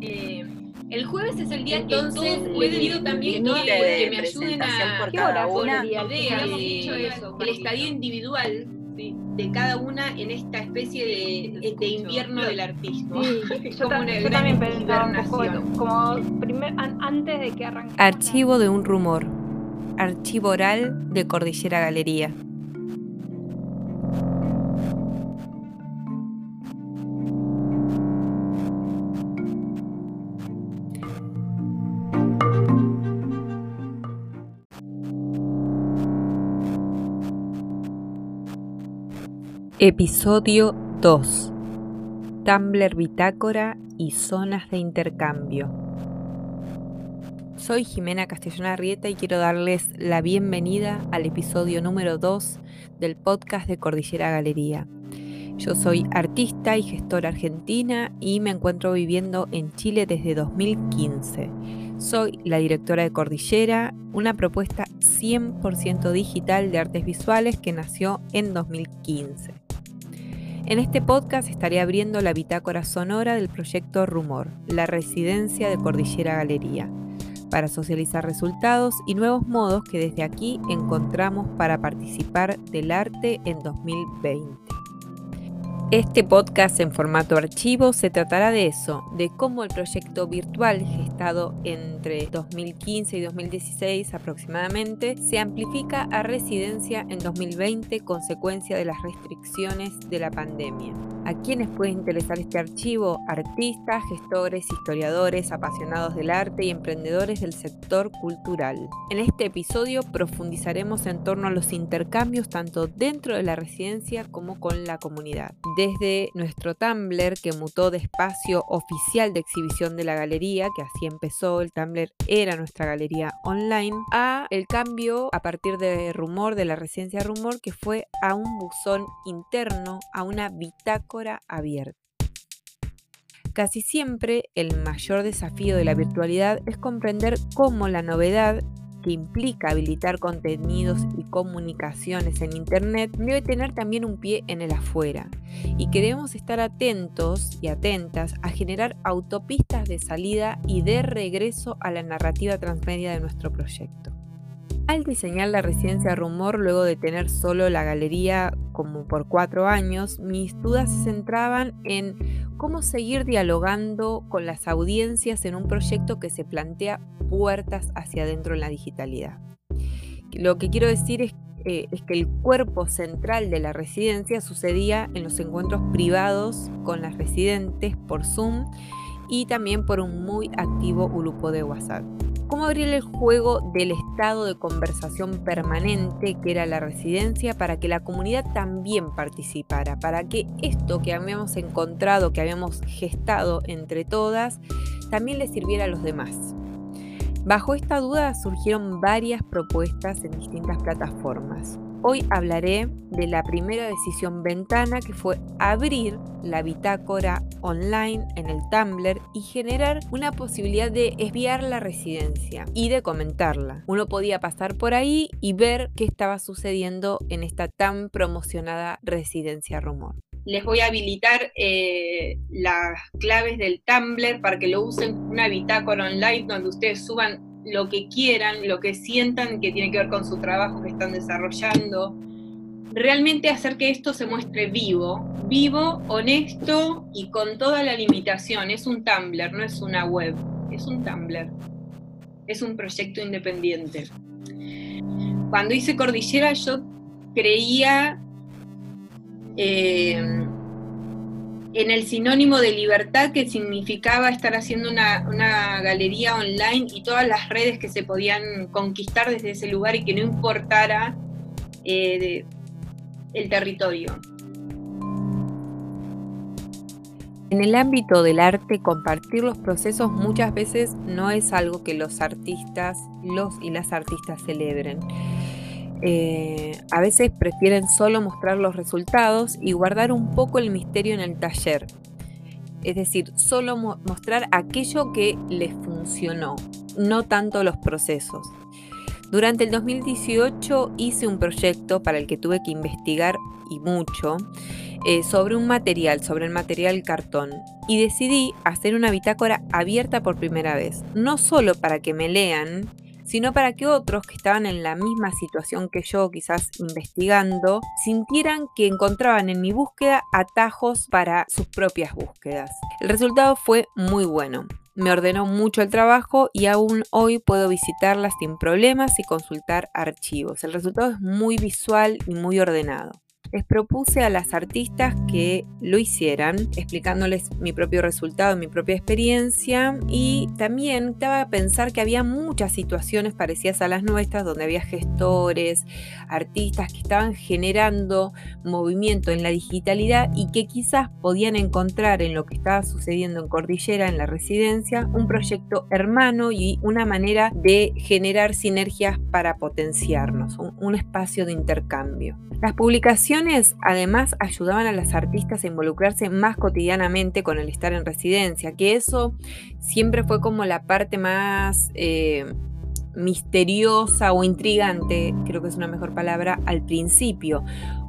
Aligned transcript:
Eh, 0.00 0.44
el 0.90 1.06
jueves 1.06 1.38
es 1.40 1.50
el 1.50 1.64
día 1.64 1.78
Entonces, 1.78 2.22
que 2.22 2.36
todos 2.38 2.48
pueden 2.54 2.82
ir 2.82 3.02
también 3.04 3.44
que, 3.44 3.50
que 3.50 4.10
me 4.10 4.18
ayuden 4.18 4.62
a 4.62 4.98
por 5.00 5.10
¿Qué 5.10 5.16
cada 5.16 5.46
una. 5.46 5.84
ideas, 5.84 6.04
Habíamos 6.04 6.50
de- 6.50 6.56
dicho 6.64 6.94
eso, 6.94 7.38
el 7.40 7.48
estadio 7.48 7.86
individual 7.88 8.66
de 8.96 9.50
cada 9.50 9.76
una 9.76 10.08
en 10.18 10.30
esta 10.30 10.58
especie 10.60 11.04
de, 11.04 11.74
de 11.78 11.86
invierno 11.86 12.42
del 12.42 12.60
artista. 12.60 13.14
Sí, 13.22 13.40
yo, 13.78 13.88
yo 14.20 14.30
también 14.30 14.58
pensaba 14.58 15.04
un 15.06 15.26
poco 15.28 15.44
como 15.76 16.40
primer, 16.40 16.72
an- 16.78 16.96
antes 17.02 17.40
de 17.40 17.50
que 17.50 17.64
arranquemos. 17.66 17.98
Archivo 18.00 18.58
de 18.58 18.68
un 18.70 18.84
rumor. 18.84 19.26
Archivo 19.98 20.50
oral 20.50 21.12
de 21.12 21.26
Cordillera 21.26 21.80
Galería. 21.80 22.30
Episodio 39.78 40.74
2. 41.00 41.52
Tumblr 42.44 42.94
Bitácora 42.96 43.76
y 43.96 44.10
zonas 44.10 44.70
de 44.70 44.78
intercambio. 44.78 45.85
Soy 47.66 47.82
Jimena 47.82 48.28
Castellón 48.28 48.66
Arrieta 48.66 49.08
y 49.08 49.16
quiero 49.16 49.38
darles 49.38 49.88
la 49.98 50.22
bienvenida 50.22 51.04
al 51.10 51.26
episodio 51.26 51.82
número 51.82 52.16
2 52.16 52.60
del 53.00 53.16
podcast 53.16 53.66
de 53.66 53.76
Cordillera 53.76 54.30
Galería. 54.30 54.86
Yo 55.56 55.74
soy 55.74 56.06
artista 56.12 56.76
y 56.76 56.84
gestora 56.84 57.30
argentina 57.30 58.12
y 58.20 58.38
me 58.38 58.50
encuentro 58.50 58.92
viviendo 58.92 59.48
en 59.50 59.72
Chile 59.72 60.06
desde 60.06 60.36
2015. 60.36 61.50
Soy 61.98 62.38
la 62.44 62.58
directora 62.58 63.02
de 63.02 63.10
Cordillera, 63.10 63.92
una 64.12 64.34
propuesta 64.34 64.84
100% 65.00 66.12
digital 66.12 66.70
de 66.70 66.78
artes 66.78 67.04
visuales 67.04 67.58
que 67.58 67.72
nació 67.72 68.20
en 68.32 68.54
2015. 68.54 69.54
En 70.66 70.78
este 70.78 71.02
podcast 71.02 71.50
estaré 71.50 71.80
abriendo 71.80 72.20
la 72.20 72.32
bitácora 72.32 72.84
sonora 72.84 73.34
del 73.34 73.48
proyecto 73.48 74.06
Rumor, 74.06 74.52
la 74.68 74.86
residencia 74.86 75.68
de 75.68 75.76
Cordillera 75.78 76.36
Galería, 76.36 76.88
para 77.50 77.68
socializar 77.68 78.24
resultados 78.24 78.94
y 79.06 79.14
nuevos 79.14 79.46
modos 79.46 79.84
que 79.84 79.98
desde 79.98 80.22
aquí 80.22 80.60
encontramos 80.68 81.46
para 81.56 81.80
participar 81.80 82.58
del 82.58 82.90
arte 82.90 83.40
en 83.44 83.60
2020. 83.60 84.65
Este 85.92 86.24
podcast 86.24 86.80
en 86.80 86.90
formato 86.90 87.36
archivo 87.36 87.92
se 87.92 88.10
tratará 88.10 88.50
de 88.50 88.66
eso, 88.66 89.04
de 89.16 89.30
cómo 89.36 89.62
el 89.62 89.68
proyecto 89.68 90.26
virtual 90.26 90.80
gestado 90.84 91.54
entre 91.62 92.26
2015 92.26 93.16
y 93.16 93.20
2016 93.20 94.12
aproximadamente 94.12 95.16
se 95.16 95.38
amplifica 95.38 96.08
a 96.10 96.24
residencia 96.24 97.06
en 97.08 97.20
2020 97.20 98.00
consecuencia 98.00 98.76
de 98.76 98.84
las 98.84 99.00
restricciones 99.00 99.92
de 100.10 100.18
la 100.18 100.32
pandemia. 100.32 100.92
¿A 101.24 101.34
quiénes 101.42 101.68
puede 101.68 101.92
interesar 101.92 102.40
este 102.40 102.58
archivo? 102.58 103.20
Artistas, 103.28 104.02
gestores, 104.08 104.66
historiadores, 104.68 105.52
apasionados 105.52 106.16
del 106.16 106.30
arte 106.30 106.64
y 106.64 106.70
emprendedores 106.70 107.40
del 107.40 107.52
sector 107.52 108.10
cultural. 108.20 108.88
En 109.10 109.18
este 109.18 109.46
episodio 109.46 110.02
profundizaremos 110.02 111.06
en 111.06 111.22
torno 111.22 111.46
a 111.46 111.52
los 111.52 111.72
intercambios 111.72 112.48
tanto 112.48 112.88
dentro 112.88 113.36
de 113.36 113.44
la 113.44 113.54
residencia 113.54 114.24
como 114.24 114.58
con 114.58 114.84
la 114.84 114.98
comunidad 114.98 115.54
desde 115.76 116.30
nuestro 116.34 116.74
Tumblr 116.74 117.34
que 117.42 117.52
mutó 117.52 117.90
de 117.90 117.98
espacio 117.98 118.64
oficial 118.66 119.34
de 119.34 119.40
exhibición 119.40 119.94
de 119.96 120.04
la 120.04 120.14
galería, 120.14 120.68
que 120.74 120.82
así 120.82 121.04
empezó, 121.04 121.60
el 121.60 121.70
Tumblr 121.70 122.12
era 122.26 122.56
nuestra 122.56 122.86
galería 122.86 123.34
online, 123.44 123.96
a 124.10 124.46
el 124.50 124.66
cambio 124.66 125.28
a 125.32 125.40
partir 125.40 125.76
de 125.76 126.14
Rumor, 126.14 126.54
de 126.54 126.64
la 126.64 126.76
residencia 126.76 127.20
Rumor, 127.20 127.60
que 127.60 127.72
fue 127.72 128.06
a 128.22 128.34
un 128.34 128.58
buzón 128.58 129.06
interno, 129.26 130.00
a 130.14 130.22
una 130.22 130.48
bitácora 130.48 131.40
abierta. 131.46 131.98
Casi 133.52 133.82
siempre 133.82 134.44
el 134.54 134.82
mayor 134.82 135.22
desafío 135.22 135.76
de 135.76 135.84
la 135.84 135.94
virtualidad 135.94 136.60
es 136.66 136.78
comprender 136.78 137.36
cómo 137.54 137.88
la 137.88 138.02
novedad 138.02 138.62
que 139.06 139.12
implica 139.12 139.70
habilitar 139.70 140.18
contenidos 140.18 141.06
y 141.16 141.22
comunicaciones 141.22 142.42
en 142.42 142.56
Internet 142.56 143.12
debe 143.16 143.40
tener 143.40 143.72
también 143.72 144.04
un 144.04 144.16
pie 144.16 144.42
en 144.48 144.62
el 144.62 144.72
afuera 144.72 145.30
y 145.78 145.90
que 145.90 146.00
debemos 146.00 146.34
estar 146.34 146.58
atentos 146.58 147.56
y 147.62 147.68
atentas 147.68 148.34
a 148.42 148.48
generar 148.48 148.96
autopistas 149.04 149.88
de 149.88 150.00
salida 150.00 150.58
y 150.66 150.82
de 150.82 151.02
regreso 151.02 151.76
a 151.78 151.92
la 151.92 152.02
narrativa 152.02 152.58
transmedia 152.58 153.12
de 153.12 153.20
nuestro 153.20 153.52
proyecto. 153.52 154.15
Al 154.86 155.02
diseñar 155.02 155.48
la 155.48 155.62
residencia 155.62 156.14
Rumor, 156.14 156.60
luego 156.60 156.84
de 156.84 156.94
tener 156.94 157.28
solo 157.28 157.68
la 157.70 157.82
galería 157.82 158.56
como 158.72 159.08
por 159.08 159.26
cuatro 159.26 159.66
años, 159.66 160.20
mis 160.20 160.54
dudas 160.62 160.90
se 160.90 161.04
centraban 161.04 161.74
en 161.82 162.16
cómo 162.56 162.82
seguir 162.82 163.24
dialogando 163.24 164.24
con 164.28 164.46
las 164.46 164.68
audiencias 164.68 165.44
en 165.44 165.56
un 165.56 165.66
proyecto 165.66 166.20
que 166.20 166.30
se 166.30 166.44
plantea 166.44 167.00
puertas 167.28 167.90
hacia 167.96 168.22
adentro 168.22 168.54
en 168.54 168.60
la 168.60 168.68
digitalidad. 168.68 169.38
Lo 170.32 170.56
que 170.56 170.70
quiero 170.70 170.86
decir 170.86 171.20
es, 171.20 171.34
eh, 171.64 171.86
es 171.90 172.02
que 172.02 172.14
el 172.14 172.28
cuerpo 172.28 172.86
central 172.86 173.50
de 173.50 173.58
la 173.58 173.72
residencia 173.72 174.40
sucedía 174.40 175.10
en 175.14 175.24
los 175.24 175.40
encuentros 175.40 175.82
privados 175.92 176.70
con 176.84 177.00
las 177.00 177.16
residentes 177.16 177.96
por 178.06 178.24
Zoom 178.24 178.70
y 179.28 179.46
también 179.46 179.84
por 179.84 179.98
un 179.98 180.24
muy 180.24 180.50
activo 180.56 181.08
grupo 181.08 181.50
de 181.50 181.64
WhatsApp. 181.64 182.04
¿Cómo 182.48 182.66
abrir 182.66 182.88
el 182.88 183.00
juego 183.00 183.60
del 183.74 183.90
estado 183.90 184.44
de 184.44 184.56
conversación 184.56 185.42
permanente 185.44 186.36
que 186.40 186.50
era 186.52 186.64
la 186.64 186.78
residencia 186.78 187.58
para 187.58 187.80
que 187.80 187.88
la 187.88 188.04
comunidad 188.04 188.44
también 188.54 189.12
participara? 189.16 189.98
Para 189.98 190.22
que 190.28 190.46
esto 190.62 191.02
que 191.02 191.12
habíamos 191.12 191.56
encontrado, 191.56 192.32
que 192.32 192.40
habíamos 192.40 192.82
gestado 192.82 193.62
entre 193.66 194.04
todas, 194.04 194.60
también 195.10 195.40
le 195.40 195.48
sirviera 195.48 195.84
a 195.84 195.88
los 195.88 196.04
demás. 196.04 196.36
Bajo 197.44 197.74
esta 197.74 197.98
duda 197.98 198.32
surgieron 198.34 199.00
varias 199.00 199.42
propuestas 199.42 200.22
en 200.22 200.38
distintas 200.38 200.80
plataformas. 200.80 201.80
Hoy 202.08 202.24
hablaré 202.30 202.86
de 203.10 203.26
la 203.26 203.42
primera 203.42 203.88
decisión 203.88 204.44
ventana 204.44 205.00
que 205.00 205.12
fue 205.12 205.40
abrir 205.58 206.20
la 206.44 206.62
bitácora 206.62 207.42
online 207.62 208.24
en 208.36 208.48
el 208.48 208.58
Tumblr 208.70 209.20
y 209.34 209.40
generar 209.40 209.98
una 210.12 210.30
posibilidad 210.30 210.88
de 210.88 211.16
espiar 211.18 211.64
la 211.64 211.80
residencia 211.80 212.64
y 212.74 212.90
de 212.90 213.02
comentarla. 213.02 213.82
Uno 213.88 214.06
podía 214.06 214.38
pasar 214.38 214.76
por 214.76 214.94
ahí 214.94 215.30
y 215.40 215.54
ver 215.54 215.90
qué 215.96 216.04
estaba 216.04 216.38
sucediendo 216.38 217.18
en 217.28 217.42
esta 217.42 217.66
tan 217.66 218.08
promocionada 218.08 219.00
residencia 219.02 219.80
rumor. 219.80 220.14
Les 220.44 220.64
voy 220.64 220.78
a 220.78 220.86
habilitar 220.86 221.50
eh, 221.56 222.38
las 222.50 223.00
claves 223.18 223.58
del 223.58 223.82
Tumblr 223.84 224.40
para 224.40 224.60
que 224.60 224.68
lo 224.68 224.82
usen 224.82 225.16
una 225.16 225.48
bitácora 225.48 226.06
online 226.06 226.46
donde 226.46 226.68
ustedes 226.68 227.04
suban 227.04 227.55
lo 227.66 227.88
que 227.88 228.08
quieran, 228.08 228.66
lo 228.66 228.80
que 228.80 228.94
sientan 228.94 229.60
que 229.60 229.72
tiene 229.72 229.90
que 229.90 229.98
ver 229.98 230.08
con 230.08 230.24
su 230.24 230.38
trabajo 230.38 230.82
que 230.82 230.90
están 230.90 231.12
desarrollando. 231.12 232.16
Realmente 232.92 233.50
hacer 233.50 233.76
que 233.76 233.90
esto 233.90 234.14
se 234.14 234.26
muestre 234.26 234.70
vivo, 234.70 235.28
vivo, 235.48 236.02
honesto 236.08 237.06
y 237.12 237.30
con 237.30 237.58
toda 237.58 237.82
la 237.82 237.94
limitación. 237.94 238.70
Es 238.70 238.86
un 238.86 239.04
Tumblr, 239.04 239.52
no 239.52 239.64
es 239.64 239.82
una 239.82 240.06
web, 240.06 240.34
es 240.70 240.86
un 240.86 241.04
Tumblr. 241.04 241.50
Es 242.46 242.62
un 242.62 242.76
proyecto 242.76 243.20
independiente. 243.20 244.04
Cuando 245.50 245.74
hice 245.74 245.96
Cordillera 245.96 246.52
yo 246.52 246.80
creía 247.34 248.20
eh, 249.56 250.46
en 251.76 251.90
el 251.90 252.06
sinónimo 252.06 252.58
de 252.58 252.72
libertad 252.72 253.32
que 253.32 253.46
significaba 253.46 254.30
estar 254.30 254.54
haciendo 254.54 254.90
una, 254.90 255.82
galería 255.82 256.36
online 256.36 256.86
y 256.90 257.02
todas 257.02 257.28
las 257.28 257.50
redes 257.50 257.78
que 257.78 257.90
se 257.90 258.02
podían 258.02 258.68
conquistar 258.68 259.28
desde 259.28 259.50
ese 259.50 259.66
lugar 259.66 259.94
y 259.94 260.02
que 260.02 260.14
no 260.14 260.22
importara 260.22 261.14
eh, 261.84 262.46
el 263.34 263.48
territorio. 263.50 264.18
En 267.50 267.62
el 267.62 267.74
ámbito 267.74 268.22
del 268.22 268.40
arte, 268.40 268.80
compartir 268.80 269.44
los 269.44 269.58
procesos 269.58 270.10
muchas 270.10 270.54
veces 270.54 270.94
no 270.94 271.30
es 271.30 271.52
algo 271.52 271.84
que 271.84 271.92
los 271.92 272.22
artistas, 272.22 272.98
los 273.22 273.54
y 273.60 273.68
las 273.68 273.92
artistas 273.92 274.40
celebren. 274.46 274.98
Eh, 276.02 276.78
a 276.90 277.00
veces 277.00 277.30
prefieren 277.30 277.88
solo 277.88 278.20
mostrar 278.20 278.58
los 278.58 278.76
resultados 278.76 279.58
y 279.60 279.72
guardar 279.72 280.12
un 280.12 280.34
poco 280.34 280.58
el 280.58 280.70
misterio 280.70 281.14
en 281.14 281.20
el 281.20 281.38
taller. 281.38 281.86
Es 282.82 282.94
decir, 282.94 283.32
solo 283.36 283.76
mo 283.76 283.98
mostrar 284.06 284.48
aquello 284.52 285.12
que 285.12 285.38
les 285.48 285.72
funcionó, 285.72 286.56
no 286.96 287.24
tanto 287.24 287.64
los 287.64 287.76
procesos. 287.78 288.46
Durante 289.30 289.64
el 289.64 289.70
2018 289.72 290.92
hice 290.98 291.26
un 291.26 291.38
proyecto 291.38 292.02
para 292.02 292.18
el 292.18 292.26
que 292.26 292.36
tuve 292.36 292.62
que 292.62 292.70
investigar 292.70 293.36
y 293.70 293.80
mucho 293.80 294.36
eh, 295.04 295.22
sobre 295.24 295.56
un 295.56 295.66
material, 295.66 296.22
sobre 296.22 296.46
el 296.46 296.52
material 296.52 297.02
cartón. 297.02 297.50
Y 297.88 298.00
decidí 298.00 298.52
hacer 298.64 298.94
una 298.94 299.10
bitácora 299.10 299.62
abierta 299.72 300.22
por 300.22 300.36
primera 300.36 300.76
vez, 300.76 301.02
no 301.14 301.38
solo 301.38 301.74
para 301.74 301.98
que 302.00 302.14
me 302.14 302.28
lean, 302.28 302.88
sino 303.26 303.52
para 303.52 303.74
que 303.74 303.86
otros 303.86 304.26
que 304.26 304.34
estaban 304.34 304.66
en 304.66 304.82
la 304.82 304.94
misma 304.94 305.30
situación 305.32 305.88
que 305.90 306.02
yo, 306.02 306.30
quizás 306.30 306.70
investigando, 306.78 307.80
sintieran 308.04 308.68
que 308.74 308.86
encontraban 308.86 309.48
en 309.48 309.60
mi 309.60 309.72
búsqueda 309.72 310.22
atajos 310.32 311.08
para 311.10 311.46
sus 311.48 311.66
propias 311.66 312.14
búsquedas. 312.14 312.70
El 313.00 313.08
resultado 313.08 313.56
fue 313.56 313.86
muy 313.94 314.24
bueno. 314.24 314.66
Me 314.94 315.12
ordenó 315.12 315.44
mucho 315.44 315.82
el 315.82 315.90
trabajo 315.90 316.48
y 316.54 316.66
aún 316.66 317.02
hoy 317.10 317.38
puedo 317.38 317.68
visitarlas 317.68 318.32
sin 318.40 318.56
problemas 318.56 319.18
y 319.18 319.24
consultar 319.24 319.90
archivos. 319.92 320.64
El 320.64 320.72
resultado 320.72 321.10
es 321.10 321.20
muy 321.20 321.58
visual 321.58 322.16
y 322.26 322.34
muy 322.34 322.58
ordenado 322.60 323.12
les 323.52 323.64
propuse 323.64 324.22
a 324.22 324.30
las 324.30 324.54
artistas 324.54 325.14
que 325.30 325.64
lo 325.80 325.98
hicieran, 325.98 326.56
explicándoles 326.76 327.50
mi 327.58 327.72
propio 327.72 328.02
resultado, 328.02 328.56
mi 328.56 328.68
propia 328.68 328.96
experiencia 328.96 329.98
y 330.08 330.48
también 330.56 331.10
estaba 331.10 331.42
a 331.42 331.48
pensar 331.48 331.92
que 331.92 332.00
había 332.00 332.22
muchas 332.22 332.72
situaciones 332.72 333.34
parecidas 333.34 333.82
a 333.82 333.88
las 333.88 334.02
nuestras 334.02 334.44
donde 334.44 334.64
había 334.64 334.80
gestores, 334.80 335.84
artistas 336.28 336.92
que 336.92 337.00
estaban 337.00 337.34
generando 337.34 338.32
movimiento 338.64 339.30
en 339.30 339.42
la 339.42 339.50
digitalidad 339.50 340.30
y 340.34 340.50
que 340.50 340.66
quizás 340.66 341.08
podían 341.20 341.56
encontrar 341.56 342.22
en 342.22 342.34
lo 342.34 342.44
que 342.44 342.56
estaba 342.56 342.82
sucediendo 342.82 343.40
en 343.40 343.48
Cordillera, 343.48 344.08
en 344.08 344.18
la 344.18 344.26
residencia, 344.26 345.08
un 345.12 345.26
proyecto 345.26 345.86
hermano 345.90 346.52
y 346.52 346.78
una 346.82 347.06
manera 347.06 347.52
de 347.54 347.92
generar 347.96 348.54
sinergias 348.54 349.18
para 349.30 349.56
potenciarnos, 349.56 350.58
un, 350.58 350.74
un 350.78 350.94
espacio 350.94 351.46
de 351.46 351.52
intercambio. 351.52 352.38
Las 352.62 352.72
publicaciones 352.72 353.35
además 353.82 354.36
ayudaban 354.38 354.86
a 354.86 354.92
las 354.92 355.14
artistas 355.14 355.64
a 355.64 355.66
involucrarse 355.66 356.30
más 356.30 356.56
cotidianamente 356.56 357.42
con 357.42 357.58
el 357.58 357.68
estar 357.68 357.92
en 357.92 358.04
residencia, 358.04 358.72
que 358.72 358.94
eso 358.94 359.34
siempre 359.80 360.24
fue 360.24 360.40
como 360.40 360.64
la 360.64 360.82
parte 360.82 361.18
más 361.18 361.90
eh, 361.94 362.46
misteriosa 363.16 364.32
o 364.32 364.44
intrigante, 364.44 365.34
creo 365.46 365.62
que 365.62 365.68
es 365.68 365.76
una 365.76 365.88
mejor 365.88 366.14
palabra, 366.14 366.60
al 366.66 366.82
principio. 366.82 367.64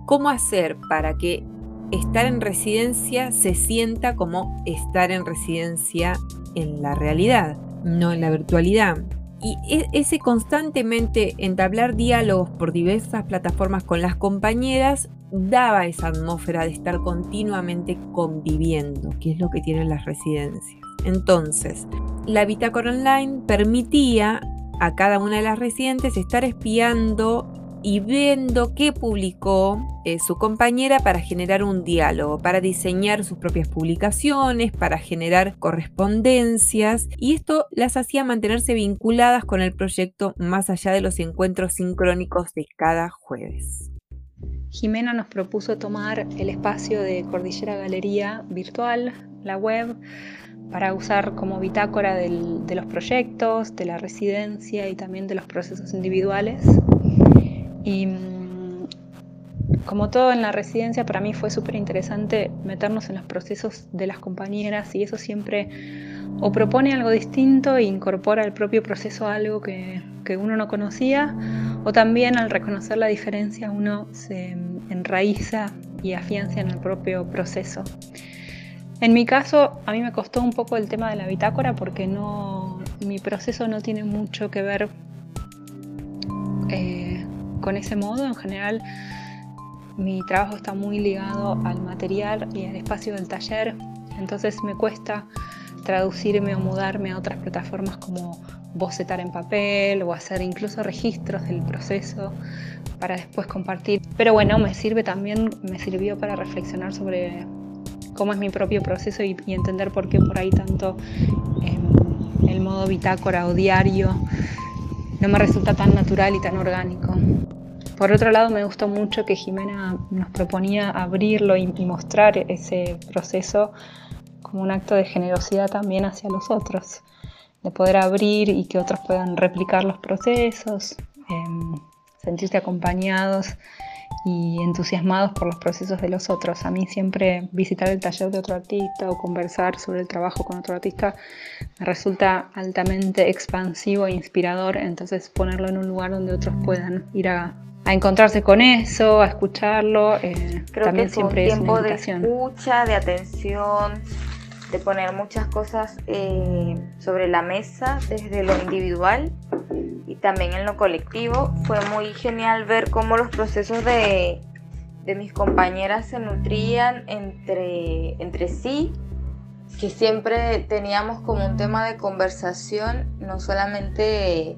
¿Cómo 0.05 0.29
hacer 0.29 0.77
para 0.89 1.17
que 1.17 1.43
estar 1.91 2.25
en 2.25 2.41
residencia 2.41 3.31
se 3.31 3.55
sienta 3.55 4.15
como 4.15 4.61
estar 4.65 5.11
en 5.11 5.25
residencia 5.25 6.13
en 6.55 6.81
la 6.81 6.93
realidad, 6.95 7.57
no 7.83 8.11
en 8.11 8.21
la 8.21 8.29
virtualidad? 8.29 9.03
Y 9.41 9.55
e, 9.69 9.87
ese 9.93 10.19
constantemente 10.19 11.35
entablar 11.37 11.95
diálogos 11.95 12.49
por 12.49 12.71
diversas 12.71 13.23
plataformas 13.23 13.83
con 13.83 14.01
las 14.01 14.15
compañeras 14.15 15.09
daba 15.31 15.85
esa 15.85 16.07
atmósfera 16.07 16.63
de 16.65 16.71
estar 16.71 16.99
continuamente 16.99 17.97
conviviendo, 18.13 19.09
que 19.19 19.31
es 19.31 19.39
lo 19.39 19.49
que 19.49 19.61
tienen 19.61 19.89
las 19.89 20.05
residencias. 20.05 20.81
Entonces, 21.05 21.87
la 22.25 22.45
bitácora 22.45 22.91
online 22.91 23.41
permitía 23.47 24.41
a 24.79 24.95
cada 24.95 25.19
una 25.19 25.37
de 25.37 25.43
las 25.43 25.59
residentes 25.59 26.17
estar 26.17 26.43
espiando 26.43 27.51
y 27.83 27.99
viendo 27.99 28.73
qué 28.73 28.91
publicó 28.91 29.81
eh, 30.03 30.19
su 30.19 30.37
compañera 30.37 30.99
para 30.99 31.19
generar 31.19 31.63
un 31.63 31.83
diálogo, 31.83 32.39
para 32.39 32.59
diseñar 32.59 33.23
sus 33.23 33.37
propias 33.37 33.67
publicaciones, 33.67 34.71
para 34.71 34.97
generar 34.97 35.57
correspondencias 35.57 37.07
y 37.17 37.33
esto 37.33 37.65
las 37.71 37.95
hacía 37.95 38.23
mantenerse 38.23 38.73
vinculadas 38.73 39.45
con 39.45 39.61
el 39.61 39.73
proyecto 39.73 40.33
más 40.37 40.69
allá 40.69 40.91
de 40.91 41.01
los 41.01 41.19
encuentros 41.19 41.73
sincrónicos 41.73 42.53
de 42.53 42.65
cada 42.75 43.09
jueves. 43.09 43.91
Jimena 44.69 45.13
nos 45.13 45.27
propuso 45.27 45.77
tomar 45.77 46.27
el 46.37 46.49
espacio 46.49 47.01
de 47.01 47.23
Cordillera 47.23 47.77
Galería 47.77 48.43
virtual, 48.49 49.13
la 49.43 49.57
web, 49.57 49.95
para 50.71 50.93
usar 50.93 51.35
como 51.35 51.59
bitácora 51.59 52.15
de 52.15 52.75
los 52.75 52.85
proyectos, 52.85 53.75
de 53.75 53.85
la 53.85 53.97
residencia 53.97 54.89
y 54.89 54.95
también 54.95 55.27
de 55.27 55.35
los 55.35 55.45
procesos 55.45 55.93
individuales. 55.93 56.61
Y 57.83 58.05
mm, 58.05 58.87
como 59.85 60.09
todo 60.09 60.33
en 60.33 60.41
la 60.41 60.51
residencia, 60.51 61.05
para 61.05 61.21
mí 61.21 61.33
fue 61.33 61.49
súper 61.49 61.75
interesante 61.75 62.51
meternos 62.65 63.09
en 63.09 63.15
los 63.15 63.25
procesos 63.25 63.87
de 63.93 64.07
las 64.07 64.19
compañeras 64.19 64.93
y 64.93 65.03
eso 65.03 65.17
siempre 65.17 65.69
o 66.39 66.51
propone 66.51 66.93
algo 66.93 67.09
distinto 67.09 67.75
e 67.75 67.83
incorpora 67.83 68.43
al 68.43 68.53
propio 68.53 68.83
proceso 68.83 69.27
algo 69.27 69.61
que, 69.61 70.01
que 70.23 70.37
uno 70.37 70.55
no 70.55 70.67
conocía, 70.67 71.35
o 71.83 71.91
también 71.91 72.37
al 72.37 72.49
reconocer 72.49 72.97
la 72.97 73.07
diferencia 73.07 73.71
uno 73.71 74.07
se 74.11 74.51
enraiza 74.89 75.71
y 76.03 76.13
afianza 76.13 76.61
en 76.61 76.69
el 76.69 76.77
propio 76.77 77.25
proceso. 77.29 77.83
En 78.99 79.13
mi 79.13 79.25
caso, 79.25 79.79
a 79.85 79.91
mí 79.91 80.01
me 80.01 80.11
costó 80.11 80.41
un 80.41 80.51
poco 80.51 80.75
el 80.75 80.89
tema 80.89 81.09
de 81.11 81.17
la 81.17 81.27
bitácora 81.27 81.75
porque 81.75 82.07
no, 82.07 82.79
mi 83.05 83.19
proceso 83.19 83.67
no 83.67 83.81
tiene 83.81 84.03
mucho 84.03 84.49
que 84.49 84.63
ver 84.63 84.89
eh, 86.69 87.23
con 87.61 87.77
ese 87.77 87.95
modo. 87.95 88.25
En 88.25 88.33
general, 88.33 88.81
mi 89.97 90.21
trabajo 90.25 90.55
está 90.55 90.73
muy 90.73 90.99
ligado 90.99 91.59
al 91.63 91.81
material 91.81 92.49
y 92.55 92.65
al 92.65 92.75
espacio 92.75 93.13
del 93.13 93.27
taller, 93.27 93.75
entonces 94.19 94.57
me 94.63 94.73
cuesta 94.75 95.25
traducirme 95.83 96.55
o 96.55 96.59
mudarme 96.59 97.11
a 97.11 97.17
otras 97.17 97.39
plataformas 97.39 97.97
como 97.97 98.41
bocetar 98.73 99.19
en 99.19 99.31
papel 99.31 100.03
o 100.03 100.13
hacer 100.13 100.41
incluso 100.41 100.83
registros 100.83 101.43
del 101.47 101.61
proceso 101.61 102.33
para 102.99 103.15
después 103.15 103.47
compartir. 103.47 104.01
Pero 104.17 104.33
bueno, 104.33 104.59
me 104.59 104.73
sirve 104.73 105.03
también, 105.03 105.49
me 105.63 105.79
sirvió 105.79 106.17
para 106.17 106.35
reflexionar 106.35 106.93
sobre 106.93 107.45
cómo 108.15 108.33
es 108.33 108.39
mi 108.39 108.49
propio 108.49 108.81
proceso 108.81 109.23
y, 109.23 109.35
entender 109.47 109.91
por 109.91 110.09
qué 110.09 110.19
por 110.19 110.37
ahí 110.37 110.49
tanto 110.49 110.97
el 112.47 112.61
modo 112.61 112.87
bitácora 112.87 113.45
o 113.45 113.53
diario 113.53 114.15
no 115.19 115.27
me 115.27 115.39
resulta 115.39 115.73
tan 115.73 115.93
natural 115.95 116.35
y 116.35 116.41
tan 116.41 116.57
orgánico. 116.57 117.15
Por 117.97 118.11
otro 118.11 118.31
lado, 118.31 118.51
me 118.51 118.63
gustó 118.63 118.87
mucho 118.87 119.25
que 119.25 119.35
Jimena 119.35 119.97
nos 120.11 120.29
proponía 120.29 120.91
abrirlo 120.91 121.57
y, 121.57 121.67
mostrar 121.67 122.37
ese 122.47 122.97
proceso 123.11 123.71
como 124.49 124.63
un 124.63 124.71
acto 124.71 124.95
de 124.95 125.05
generosidad 125.05 125.67
también 125.67 126.05
hacia 126.05 126.29
los 126.29 126.49
otros, 126.49 127.01
de 127.63 127.71
poder 127.71 127.97
abrir 127.97 128.49
y 128.49 128.65
que 128.65 128.77
otros 128.79 128.99
puedan 129.05 129.37
replicar 129.37 129.83
los 129.83 129.97
procesos, 129.99 130.95
em, 131.29 131.75
sentirse 132.23 132.57
acompañados 132.57 133.47
y 134.25 134.61
entusiasmados 134.61 135.31
por 135.31 135.47
los 135.47 135.55
procesos 135.57 136.01
de 136.01 136.09
los 136.09 136.29
otros. 136.29 136.65
A 136.65 136.71
mí 136.71 136.85
siempre 136.87 137.47
visitar 137.51 137.89
el 137.89 137.99
taller 137.99 138.31
de 138.31 138.39
otro 138.39 138.55
artista 138.55 139.09
o 139.09 139.17
conversar 139.17 139.79
sobre 139.79 140.01
el 140.01 140.07
trabajo 140.07 140.43
con 140.43 140.57
otro 140.57 140.75
artista 140.75 141.15
me 141.79 141.85
resulta 141.85 142.49
altamente 142.53 143.29
expansivo 143.29 144.07
e 144.07 144.11
inspirador, 144.11 144.77
entonces 144.77 145.29
ponerlo 145.29 145.69
en 145.69 145.77
un 145.77 145.87
lugar 145.87 146.11
donde 146.11 146.33
otros 146.33 146.55
puedan 146.65 147.05
ir 147.13 147.29
a 147.29 147.55
a 147.87 147.93
encontrarse 147.93 148.43
con 148.43 148.59
eso, 148.59 149.21
a 149.21 149.27
escucharlo. 149.27 150.17
Eh, 150.17 150.63
Creo 150.71 150.85
también 150.85 151.07
que 151.07 151.13
siempre 151.13 151.43
un 151.43 151.49
tiempo 151.53 151.81
de 151.81 151.93
escucha, 151.93 152.85
de 152.85 152.95
atención, 152.95 153.93
de 154.71 154.79
poner 154.79 155.13
muchas 155.13 155.47
cosas 155.47 155.97
eh, 156.07 156.75
sobre 156.99 157.27
la 157.27 157.41
mesa 157.41 157.99
desde 158.09 158.43
lo 158.43 158.57
individual 158.61 159.31
y 160.05 160.15
también 160.15 160.53
en 160.53 160.65
lo 160.65 160.77
colectivo. 160.77 161.53
Fue 161.63 161.79
muy 161.89 162.13
genial 162.13 162.65
ver 162.65 162.89
cómo 162.89 163.17
los 163.17 163.29
procesos 163.29 163.83
de, 163.85 164.41
de 165.05 165.15
mis 165.15 165.31
compañeras 165.31 166.07
se 166.07 166.19
nutrían 166.19 167.03
entre, 167.07 168.21
entre 168.21 168.47
sí, 168.49 168.91
que 169.79 169.89
siempre 169.89 170.59
teníamos 170.67 171.21
como 171.21 171.45
un 171.45 171.55
tema 171.55 171.85
de 171.85 171.97
conversación, 171.97 173.17
no 173.19 173.39
solamente 173.39 174.57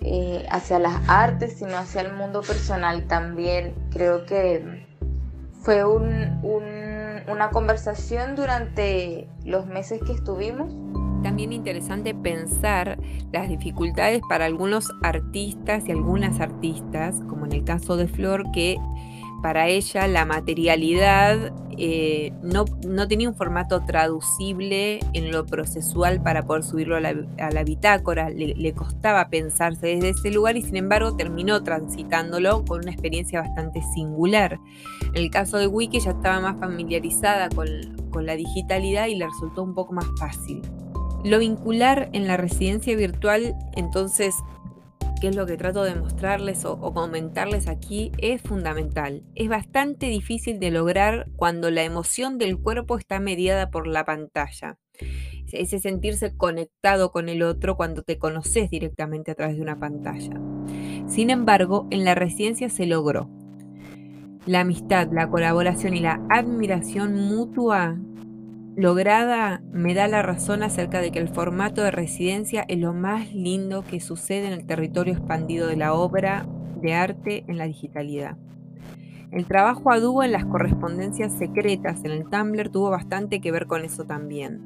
eh, 0.00 0.46
hacia 0.50 0.78
las 0.78 1.08
artes, 1.08 1.58
sino 1.58 1.76
hacia 1.76 2.02
el 2.02 2.12
mundo 2.12 2.42
personal 2.42 3.06
también. 3.06 3.74
Creo 3.90 4.26
que 4.26 4.86
fue 5.62 5.84
una 7.28 7.50
conversación 7.50 8.36
durante 8.36 9.28
los 9.44 9.66
meses 9.66 10.00
que 10.04 10.12
estuvimos. 10.12 10.72
También 11.22 11.52
interesante 11.52 12.14
pensar 12.14 12.98
las 13.32 13.48
dificultades 13.48 14.22
para 14.28 14.44
algunos 14.46 14.90
artistas 15.02 15.84
y 15.86 15.92
algunas 15.92 16.40
artistas, 16.40 17.20
como 17.28 17.46
en 17.46 17.52
el 17.52 17.64
caso 17.64 17.96
de 17.96 18.08
Flor, 18.08 18.50
que 18.52 18.76
para 19.42 19.68
ella 19.68 20.06
la 20.06 20.24
materialidad 20.24 21.52
eh, 21.78 22.32
no, 22.42 22.64
tenía 23.08 23.28
un 23.28 23.34
formato 23.34 23.82
traducible 23.84 25.00
en 25.14 25.32
lo 25.32 25.46
procesual 25.46 26.22
para 26.22 26.44
poder 26.44 26.62
subirlo 26.62 26.96
a 26.96 27.00
la, 27.00 27.64
bitácora, 27.64 28.30
le, 28.30 28.72
costaba 28.74 29.28
pensarse 29.28 29.86
desde 29.86 30.10
ese 30.10 30.30
lugar 30.30 30.56
y 30.56 30.62
sin 30.62 30.76
embargo 30.76 31.16
terminó 31.16 31.62
transitándolo 31.62 32.64
con 32.64 32.82
una 32.82 32.92
experiencia 32.92 33.40
bastante 33.40 33.82
singular. 33.94 34.60
En 35.14 35.16
el 35.16 35.30
caso 35.30 35.58
de 35.58 35.66
Wiki 35.66 36.00
ya 36.00 36.12
estaba 36.12 36.40
más 36.40 36.60
familiarizada 36.60 37.48
con, 37.48 37.66
con 38.10 38.26
la 38.26 38.36
digitalidad 38.36 39.06
y 39.06 39.16
le 39.16 39.26
resultó 39.26 39.62
un 39.62 39.74
poco 39.74 39.92
más 39.92 40.06
fácil. 40.18 40.62
Lo 41.24 41.38
vincular 41.38 42.10
en 42.12 42.26
la 42.26 42.36
residencia 42.36 42.96
virtual 42.96 43.54
entonces 43.76 44.34
que 45.22 45.28
es 45.28 45.36
lo 45.36 45.46
que 45.46 45.56
trato 45.56 45.84
de 45.84 45.94
mostrarles 45.94 46.64
o, 46.64 46.80
comentarles 46.92 47.68
aquí, 47.68 48.10
es 48.18 48.42
fundamental. 48.42 49.22
Es 49.36 49.48
bastante 49.48 50.06
difícil 50.06 50.58
de 50.58 50.72
lograr 50.72 51.28
cuando 51.36 51.70
la 51.70 51.84
emoción 51.84 52.38
del 52.38 52.58
cuerpo 52.58 52.98
está 52.98 53.20
mediada 53.20 53.70
por 53.70 53.86
la 53.86 54.04
pantalla. 54.04 54.80
Ese 55.52 55.78
sentirse 55.78 56.36
conectado 56.36 57.12
con 57.12 57.28
el 57.28 57.44
otro 57.44 57.76
cuando 57.76 58.02
te 58.02 58.18
conoces 58.18 58.68
directamente 58.68 59.30
a 59.30 59.36
través 59.36 59.54
de 59.54 59.62
una 59.62 59.78
pantalla. 59.78 60.40
Sin 61.06 61.30
embargo, 61.30 61.86
en 61.92 62.04
la 62.04 62.16
residencia 62.16 62.68
se 62.68 62.86
logró. 62.86 63.30
La 64.44 64.62
amistad, 64.62 65.06
la 65.12 65.30
colaboración 65.30 65.94
y 65.94 66.00
la 66.00 66.20
admiración 66.30 67.14
mutua 67.14 67.96
lograda 68.76 69.62
me 69.72 69.94
da 69.94 70.08
la 70.08 70.22
razón 70.22 70.62
acerca 70.62 71.00
de 71.00 71.10
que 71.10 71.18
el 71.18 71.28
formato 71.28 71.82
de 71.82 71.90
residencia 71.90 72.64
es 72.68 72.78
lo 72.78 72.92
más 72.94 73.32
lindo 73.34 73.82
que 73.82 74.00
sucede 74.00 74.46
en 74.46 74.52
el 74.52 74.66
territorio 74.66 75.14
expandido 75.14 75.66
de 75.66 75.76
la 75.76 75.92
obra 75.94 76.46
de 76.80 76.94
arte 76.94 77.44
en 77.48 77.58
la 77.58 77.66
digitalidad. 77.66 78.36
El 79.30 79.46
trabajo 79.46 79.90
a 79.90 79.98
dúo 79.98 80.22
en 80.22 80.32
las 80.32 80.44
correspondencias 80.44 81.32
secretas 81.32 82.04
en 82.04 82.10
el 82.10 82.28
Tumblr 82.28 82.68
tuvo 82.68 82.90
bastante 82.90 83.40
que 83.40 83.52
ver 83.52 83.66
con 83.66 83.84
eso 83.84 84.04
también. 84.04 84.60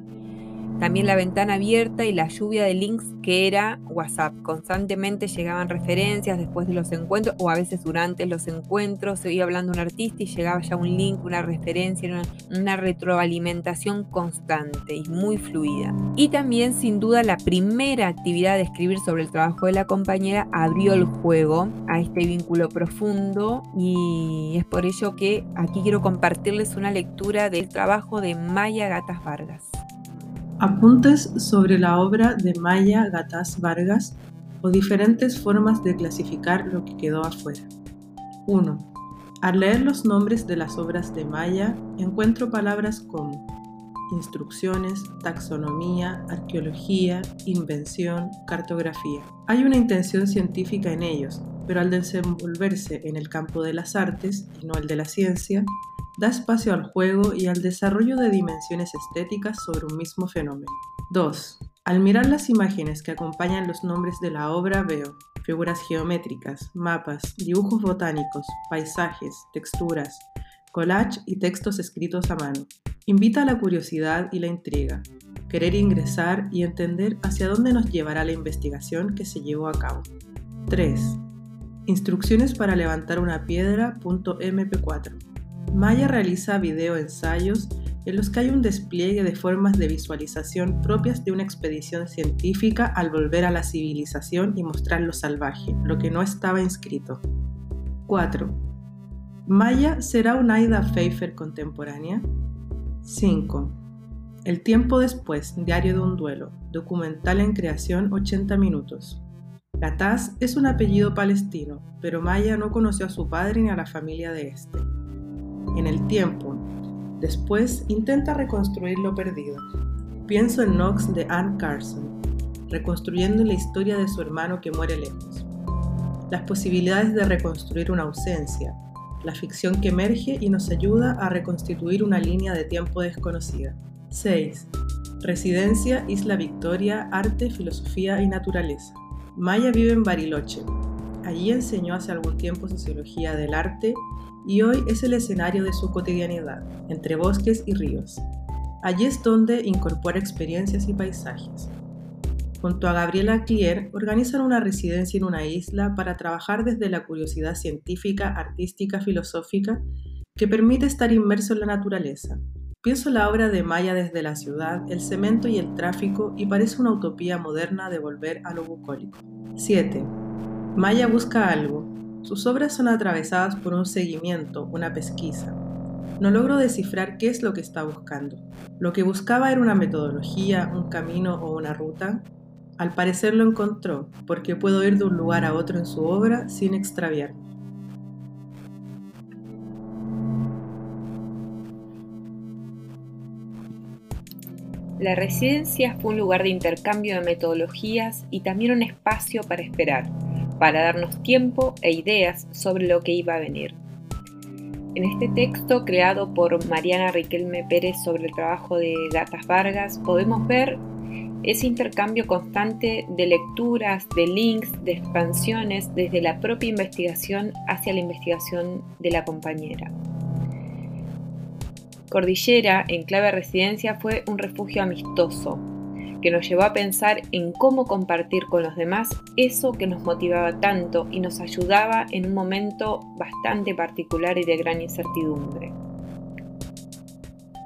También 0.79 1.07
la 1.07 1.15
ventana 1.15 1.55
abierta 1.55 2.05
y 2.05 2.13
la 2.13 2.27
lluvia 2.27 2.63
de 2.63 2.75
links 2.75 3.05
que 3.23 3.47
era 3.47 3.79
WhatsApp. 3.89 4.33
Constantemente 4.43 5.27
llegaban 5.27 5.69
referencias 5.69 6.37
después 6.37 6.67
de 6.67 6.73
los 6.73 6.91
encuentros 6.91 7.35
o 7.39 7.49
a 7.49 7.55
veces 7.55 7.83
durante 7.83 8.25
los 8.27 8.47
encuentros. 8.47 9.19
Se 9.19 9.33
iba 9.33 9.43
hablando 9.43 9.73
un 9.73 9.79
artista 9.79 10.21
y 10.23 10.27
llegaba 10.27 10.61
ya 10.61 10.75
un 10.75 10.95
link, 10.95 11.25
una 11.25 11.41
referencia, 11.41 12.21
una, 12.51 12.77
retroalimentación 12.77 14.03
constante 14.03 14.95
y 14.95 15.03
muy 15.09 15.37
fluida. 15.37 15.93
Y 16.15 16.29
también 16.29 16.73
sin 16.73 16.99
duda 16.99 17.23
la 17.23 17.37
primera 17.37 18.07
actividad 18.07 18.55
de 18.55 18.61
escribir 18.61 18.99
sobre 18.99 19.23
el 19.23 19.31
trabajo 19.31 19.65
de 19.65 19.71
la 19.71 19.85
compañera 19.85 20.47
abrió 20.53 20.93
el 20.93 21.05
juego 21.05 21.69
a 21.87 21.99
este 21.99 22.25
vínculo 22.25 22.69
profundo 22.69 23.63
y 23.75 24.55
es 24.57 24.65
por 24.65 24.85
ello 24.85 25.15
que 25.15 25.43
aquí 25.55 25.81
quiero 25.81 26.01
compartirles 26.01 26.75
una 26.75 26.91
lectura 26.91 27.49
del 27.49 27.67
trabajo 27.67 28.21
de 28.21 28.35
Maya 28.35 28.87
Gatas 28.87 29.23
Vargas. 29.23 29.76
Apuntes 30.59 31.29
sobre 31.37 31.77
la 31.77 31.99
obra 31.99 32.33
de 32.33 32.51
Maya 32.59 33.09
Gatás 33.09 33.61
Vargas 33.61 34.17
o 34.61 34.71
diferentes 34.71 35.39
formas 35.39 35.83
de 35.83 35.95
clasificar 35.95 36.65
lo 36.65 36.83
que 36.83 36.97
quedó 36.97 37.23
afuera. 37.23 37.61
1. 38.47 38.93
Al 39.43 39.59
leer 39.59 39.81
los 39.81 40.03
nombres 40.03 40.47
de 40.47 40.55
las 40.55 40.79
obras 40.79 41.13
de 41.13 41.25
Maya, 41.25 41.75
encuentro 41.99 42.49
palabras 42.49 43.01
como 43.01 43.45
instrucciones, 44.11 45.03
taxonomía, 45.21 46.25
arqueología, 46.27 47.21
invención, 47.45 48.31
cartografía. 48.47 49.21
Hay 49.45 49.63
una 49.63 49.77
intención 49.77 50.25
científica 50.25 50.91
en 50.91 51.03
ellos, 51.03 51.39
pero 51.67 51.81
al 51.81 51.91
desenvolverse 51.91 53.01
en 53.03 53.15
el 53.15 53.29
campo 53.29 53.61
de 53.61 53.73
las 53.73 53.95
artes 53.95 54.47
y 54.59 54.65
no 54.65 54.73
el 54.73 54.87
de 54.87 54.95
la 54.95 55.05
ciencia, 55.05 55.63
da 56.17 56.27
espacio 56.27 56.73
al 56.73 56.91
juego 56.91 57.33
y 57.33 57.47
al 57.47 57.61
desarrollo 57.61 58.17
de 58.17 58.29
dimensiones 58.29 58.91
estéticas 58.93 59.57
sobre 59.63 59.85
un 59.85 59.97
mismo 59.97 60.27
fenómeno. 60.27 60.71
2. 61.11 61.59
Al 61.85 61.99
mirar 61.99 62.25
las 62.27 62.49
imágenes 62.49 63.01
que 63.01 63.11
acompañan 63.11 63.67
los 63.67 63.83
nombres 63.83 64.15
de 64.21 64.31
la 64.31 64.51
obra 64.51 64.83
veo 64.83 65.15
figuras 65.47 65.79
geométricas, 65.87 66.69
mapas, 66.73 67.35
dibujos 67.37 67.81
botánicos, 67.81 68.45
paisajes, 68.69 69.33
texturas, 69.53 70.19
collage 70.73 71.21
y 71.25 71.37
textos 71.37 71.79
escritos 71.79 72.29
a 72.29 72.35
mano. 72.35 72.67
Invita 73.05 73.43
a 73.43 73.45
la 73.45 73.57
curiosidad 73.57 74.27
y 74.33 74.39
la 74.39 74.47
intriga, 74.47 75.01
querer 75.47 75.73
ingresar 75.73 76.49
y 76.51 76.63
entender 76.63 77.17
hacia 77.23 77.47
dónde 77.47 77.71
nos 77.71 77.89
llevará 77.89 78.25
la 78.25 78.33
investigación 78.33 79.15
que 79.15 79.23
se 79.23 79.39
llevó 79.39 79.69
a 79.69 79.79
cabo. 79.79 80.03
3. 80.67 80.99
Instrucciones 81.85 82.53
para 82.53 82.75
levantar 82.75 83.19
una 83.19 83.45
piedra.mp4. 83.45 85.26
Maya 85.73 86.07
realiza 86.07 86.57
videoensayos 86.57 87.69
en 88.05 88.15
los 88.15 88.29
que 88.29 88.39
hay 88.39 88.49
un 88.49 88.61
despliegue 88.61 89.21
de 89.21 89.35
formas 89.35 89.77
de 89.77 89.89
visualización 89.89 90.81
propias 90.81 91.25
de 91.25 91.33
una 91.33 91.43
expedición 91.43 92.07
científica 92.07 92.85
al 92.85 93.09
volver 93.09 93.43
a 93.43 93.51
la 93.51 93.63
civilización 93.63 94.53
y 94.55 94.63
mostrar 94.63 95.01
lo 95.01 95.11
salvaje, 95.11 95.75
lo 95.83 95.97
que 95.97 96.09
no 96.09 96.21
estaba 96.21 96.61
inscrito. 96.61 97.19
4. 98.07 98.49
¿Maya 99.45 100.01
será 100.01 100.35
una 100.35 100.55
Aida 100.55 100.81
Pfeiffer 100.81 101.35
contemporánea? 101.35 102.21
5. 103.01 103.71
El 104.45 104.63
tiempo 104.63 104.99
después, 104.99 105.53
Diario 105.57 105.95
de 105.95 105.99
un 105.99 106.15
duelo, 106.15 106.51
documental 106.71 107.41
en 107.41 107.51
creación 107.51 108.13
80 108.13 108.57
minutos. 108.57 109.21
Gataz 109.77 110.31
es 110.39 110.55
un 110.55 110.65
apellido 110.65 111.13
palestino, 111.13 111.81
pero 112.01 112.21
Maya 112.21 112.55
no 112.55 112.71
conoció 112.71 113.05
a 113.05 113.09
su 113.09 113.27
padre 113.27 113.61
ni 113.61 113.69
a 113.69 113.75
la 113.75 113.85
familia 113.85 114.31
de 114.31 114.47
este 114.47 114.79
en 115.77 115.87
el 115.87 116.05
tiempo. 116.07 116.55
Después 117.19 117.85
intenta 117.87 118.33
reconstruir 118.33 118.97
lo 118.99 119.15
perdido. 119.15 119.57
Pienso 120.27 120.61
en 120.61 120.73
Knox 120.73 121.13
de 121.13 121.25
Anne 121.29 121.57
Carson, 121.57 122.21
reconstruyendo 122.69 123.43
la 123.43 123.53
historia 123.53 123.97
de 123.97 124.07
su 124.07 124.21
hermano 124.21 124.61
que 124.61 124.71
muere 124.71 124.97
lejos. 124.97 125.45
Las 126.29 126.41
posibilidades 126.43 127.13
de 127.13 127.23
reconstruir 127.23 127.91
una 127.91 128.03
ausencia, 128.03 128.75
la 129.23 129.33
ficción 129.33 129.79
que 129.81 129.89
emerge 129.89 130.37
y 130.39 130.49
nos 130.49 130.69
ayuda 130.69 131.13
a 131.13 131.29
reconstituir 131.29 132.03
una 132.03 132.19
línea 132.19 132.53
de 132.53 132.65
tiempo 132.65 133.01
desconocida. 133.01 133.75
6. 134.09 134.67
Residencia 135.21 136.05
Isla 136.07 136.35
Victoria, 136.35 137.09
Arte, 137.11 137.49
Filosofía 137.49 138.21
y 138.21 138.27
Naturaleza. 138.27 138.93
Maya 139.35 139.71
vive 139.71 139.91
en 139.91 140.03
Bariloche. 140.03 140.61
Allí 141.27 141.51
enseñó 141.51 141.93
hace 141.93 142.13
algún 142.13 142.37
tiempo 142.37 142.69
sociología 142.69 143.35
del 143.35 143.53
arte 143.53 143.93
y 144.47 144.61
hoy 144.61 144.81
es 144.87 145.03
el 145.03 145.11
escenario 145.11 145.61
de 145.65 145.73
su 145.73 145.91
cotidianidad, 145.91 146.63
entre 146.87 147.17
bosques 147.17 147.63
y 147.65 147.73
ríos. 147.73 148.17
Allí 148.81 149.03
es 149.03 149.21
donde 149.21 149.61
incorpora 149.65 150.19
experiencias 150.19 150.87
y 150.87 150.93
paisajes. 150.93 151.67
Junto 152.61 152.87
a 152.87 152.93
Gabriela 152.93 153.43
Clier 153.43 153.89
organizan 153.91 154.39
una 154.39 154.61
residencia 154.61 155.17
en 155.17 155.25
una 155.25 155.45
isla 155.45 155.95
para 155.95 156.15
trabajar 156.15 156.63
desde 156.63 156.89
la 156.89 157.05
curiosidad 157.05 157.55
científica, 157.55 158.29
artística, 158.29 159.01
filosófica 159.01 159.81
que 160.33 160.47
permite 160.47 160.85
estar 160.85 161.11
inmerso 161.11 161.51
en 161.51 161.59
la 161.59 161.65
naturaleza. 161.65 162.39
Pienso 162.81 163.09
la 163.09 163.29
obra 163.29 163.49
de 163.49 163.63
Maya 163.63 163.93
desde 163.93 164.23
la 164.23 164.37
ciudad, 164.37 164.89
el 164.89 165.01
cemento 165.01 165.49
y 165.49 165.57
el 165.57 165.75
tráfico 165.75 166.33
y 166.37 166.45
parece 166.45 166.79
una 166.79 166.93
utopía 166.93 167.37
moderna 167.37 167.89
de 167.89 167.99
volver 167.99 168.41
a 168.45 168.53
lo 168.53 168.63
bucólico. 168.63 169.19
7. 169.57 170.05
Maya 170.77 171.07
busca 171.07 171.49
algo, 171.49 171.87
sus 172.21 172.45
obras 172.45 172.75
son 172.75 172.87
atravesadas 172.87 173.55
por 173.55 173.73
un 173.73 173.87
seguimiento, 173.87 174.69
una 174.71 174.93
pesquisa. 174.93 175.55
No 176.19 176.29
logro 176.29 176.57
descifrar 176.57 177.17
qué 177.17 177.29
es 177.29 177.41
lo 177.41 177.51
que 177.53 177.61
está 177.61 177.81
buscando. 177.81 178.37
Lo 178.77 178.93
que 178.93 179.01
buscaba 179.01 179.51
era 179.51 179.59
una 179.59 179.73
metodología, 179.73 180.71
un 180.71 180.87
camino 180.89 181.33
o 181.41 181.57
una 181.57 181.73
ruta. 181.73 182.21
Al 182.77 182.93
parecer 182.93 183.33
lo 183.33 183.43
encontró, 183.43 184.09
porque 184.27 184.55
puedo 184.55 184.83
ir 184.83 184.99
de 184.99 185.05
un 185.05 185.17
lugar 185.17 185.45
a 185.45 185.55
otro 185.55 185.79
en 185.79 185.87
su 185.87 186.05
obra 186.05 186.47
sin 186.47 186.75
extraviarme. 186.75 187.41
La 194.99 195.15
residencia 195.15 195.97
fue 195.99 196.11
un 196.11 196.19
lugar 196.19 196.43
de 196.43 196.49
intercambio 196.49 197.15
de 197.15 197.21
metodologías 197.21 198.27
y 198.29 198.41
también 198.41 198.73
un 198.73 198.83
espacio 198.83 199.41
para 199.41 199.63
esperar, 199.63 200.07
para 200.59 200.83
darnos 200.83 201.21
tiempo 201.23 201.75
e 201.81 201.91
ideas 201.91 202.47
sobre 202.51 202.87
lo 202.87 203.01
que 203.01 203.13
iba 203.13 203.35
a 203.35 203.39
venir. 203.39 203.75
En 204.95 205.03
este 205.03 205.27
texto 205.29 205.85
creado 205.85 206.33
por 206.33 206.65
Mariana 206.67 207.11
Riquelme 207.11 207.63
Pérez 207.69 207.95
sobre 208.03 208.25
el 208.25 208.33
trabajo 208.33 208.77
de 208.77 208.95
Gatas 209.13 209.45
Vargas 209.45 209.99
podemos 210.03 210.47
ver 210.47 210.77
ese 211.43 211.67
intercambio 211.67 212.25
constante 212.25 213.05
de 213.09 213.27
lecturas, 213.27 214.07
de 214.15 214.25
links, 214.27 214.71
de 214.83 214.93
expansiones 214.93 215.93
desde 215.93 216.21
la 216.21 216.39
propia 216.39 216.69
investigación 216.69 217.53
hacia 217.67 217.93
la 217.93 217.99
investigación 217.99 218.83
de 218.99 219.11
la 219.11 219.23
compañera. 219.23 219.91
Cordillera, 222.09 222.83
en 222.87 223.03
clave 223.03 223.31
residencia, 223.31 223.95
fue 223.95 224.23
un 224.27 224.37
refugio 224.37 224.81
amistoso, 224.81 225.59
que 226.21 226.31
nos 226.31 226.47
llevó 226.47 226.63
a 226.63 226.73
pensar 226.73 227.21
en 227.31 227.51
cómo 227.51 227.85
compartir 227.85 228.45
con 228.45 228.63
los 228.63 228.75
demás 228.75 229.09
eso 229.35 229.71
que 229.71 229.87
nos 229.87 230.01
motivaba 230.03 230.59
tanto 230.59 231.07
y 231.11 231.19
nos 231.19 231.39
ayudaba 231.39 232.05
en 232.11 232.25
un 232.25 232.33
momento 232.33 232.99
bastante 233.17 233.75
particular 233.75 234.37
y 234.37 234.43
de 234.43 234.57
gran 234.57 234.81
incertidumbre. 234.81 235.71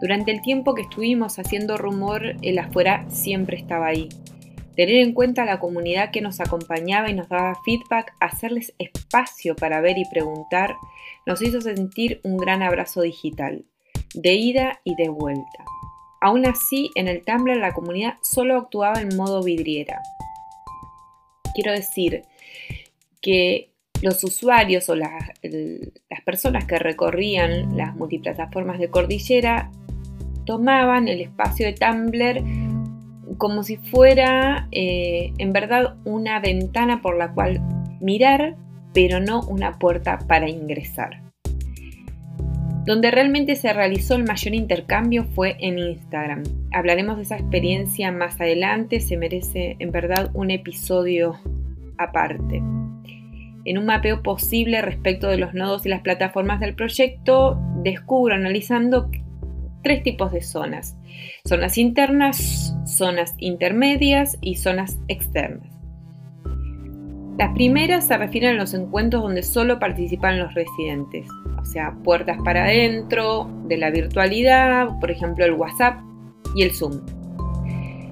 Durante 0.01 0.31
el 0.31 0.41
tiempo 0.41 0.73
que 0.73 0.81
estuvimos 0.81 1.37
haciendo 1.37 1.77
rumor, 1.77 2.35
el 2.41 2.57
afuera 2.57 3.05
siempre 3.09 3.55
estaba 3.55 3.85
ahí. 3.85 4.09
Tener 4.75 4.95
en 4.95 5.13
cuenta 5.13 5.45
la 5.45 5.59
comunidad 5.59 6.09
que 6.11 6.21
nos 6.21 6.39
acompañaba 6.39 7.09
y 7.09 7.13
nos 7.13 7.29
daba 7.29 7.59
feedback, 7.63 8.13
hacerles 8.19 8.73
espacio 8.79 9.55
para 9.55 9.79
ver 9.79 9.99
y 9.99 10.05
preguntar, 10.09 10.75
nos 11.27 11.41
hizo 11.43 11.61
sentir 11.61 12.19
un 12.23 12.37
gran 12.37 12.63
abrazo 12.63 13.01
digital, 13.01 13.65
de 14.15 14.33
ida 14.33 14.79
y 14.83 14.95
de 14.95 15.09
vuelta. 15.09 15.65
Aún 16.21 16.45
así, 16.45 16.91
en 16.95 17.07
el 17.07 17.23
Tumblr 17.25 17.57
la 17.57 17.73
comunidad 17.73 18.13
solo 18.21 18.57
actuaba 18.57 19.01
en 19.01 19.15
modo 19.17 19.43
vidriera. 19.43 20.01
Quiero 21.53 21.71
decir, 21.71 22.23
que 23.21 23.69
los 24.01 24.23
usuarios 24.23 24.89
o 24.89 24.95
las 24.95 25.11
personas 26.25 26.65
que 26.65 26.79
recorrían 26.79 27.77
las 27.77 27.95
multiplataformas 27.95 28.79
de 28.79 28.89
cordillera 28.89 29.71
tomaban 30.45 31.07
el 31.07 31.21
espacio 31.21 31.67
de 31.67 31.73
Tumblr 31.73 32.43
como 33.37 33.63
si 33.63 33.77
fuera 33.77 34.67
eh, 34.71 35.33
en 35.37 35.53
verdad 35.53 35.95
una 36.03 36.39
ventana 36.39 37.01
por 37.01 37.17
la 37.17 37.33
cual 37.33 37.61
mirar, 38.01 38.55
pero 38.93 39.19
no 39.19 39.41
una 39.43 39.79
puerta 39.79 40.19
para 40.27 40.49
ingresar. 40.49 41.30
Donde 42.85 43.11
realmente 43.11 43.55
se 43.55 43.71
realizó 43.73 44.15
el 44.15 44.23
mayor 44.23 44.55
intercambio 44.55 45.25
fue 45.25 45.55
en 45.59 45.77
Instagram. 45.77 46.43
Hablaremos 46.73 47.17
de 47.17 47.23
esa 47.23 47.37
experiencia 47.37 48.11
más 48.11 48.41
adelante, 48.41 48.99
se 48.99 49.17
merece 49.17 49.75
en 49.77 49.91
verdad 49.91 50.31
un 50.33 50.49
episodio 50.49 51.39
aparte. 51.99 52.57
En 53.65 53.77
un 53.77 53.85
mapeo 53.85 54.23
posible 54.23 54.81
respecto 54.81 55.27
de 55.27 55.37
los 55.37 55.53
nodos 55.53 55.85
y 55.85 55.89
las 55.89 56.01
plataformas 56.01 56.59
del 56.59 56.73
proyecto, 56.73 57.59
descubro 57.83 58.33
analizando 58.33 59.11
tres 59.83 60.01
tipos 60.01 60.31
de 60.31 60.41
zonas. 60.41 60.97
Zonas 61.45 61.77
internas, 61.77 62.75
zonas 62.85 63.35
intermedias 63.37 64.39
y 64.41 64.55
zonas 64.55 64.99
externas. 65.07 65.69
Las 67.37 67.53
primeras 67.53 68.07
se 68.07 68.17
refieren 68.17 68.55
a 68.55 68.59
los 68.59 68.73
encuentros 68.73 69.23
donde 69.23 69.43
solo 69.43 69.79
participan 69.79 70.39
los 70.39 70.53
residentes, 70.53 71.27
o 71.61 71.65
sea, 71.65 71.95
puertas 72.03 72.37
para 72.43 72.65
adentro, 72.65 73.49
de 73.67 73.77
la 73.77 73.91
virtualidad, 73.91 74.99
por 74.99 75.11
ejemplo 75.11 75.45
el 75.45 75.53
WhatsApp 75.53 75.99
y 76.55 76.63
el 76.63 76.71
Zoom. 76.71 77.01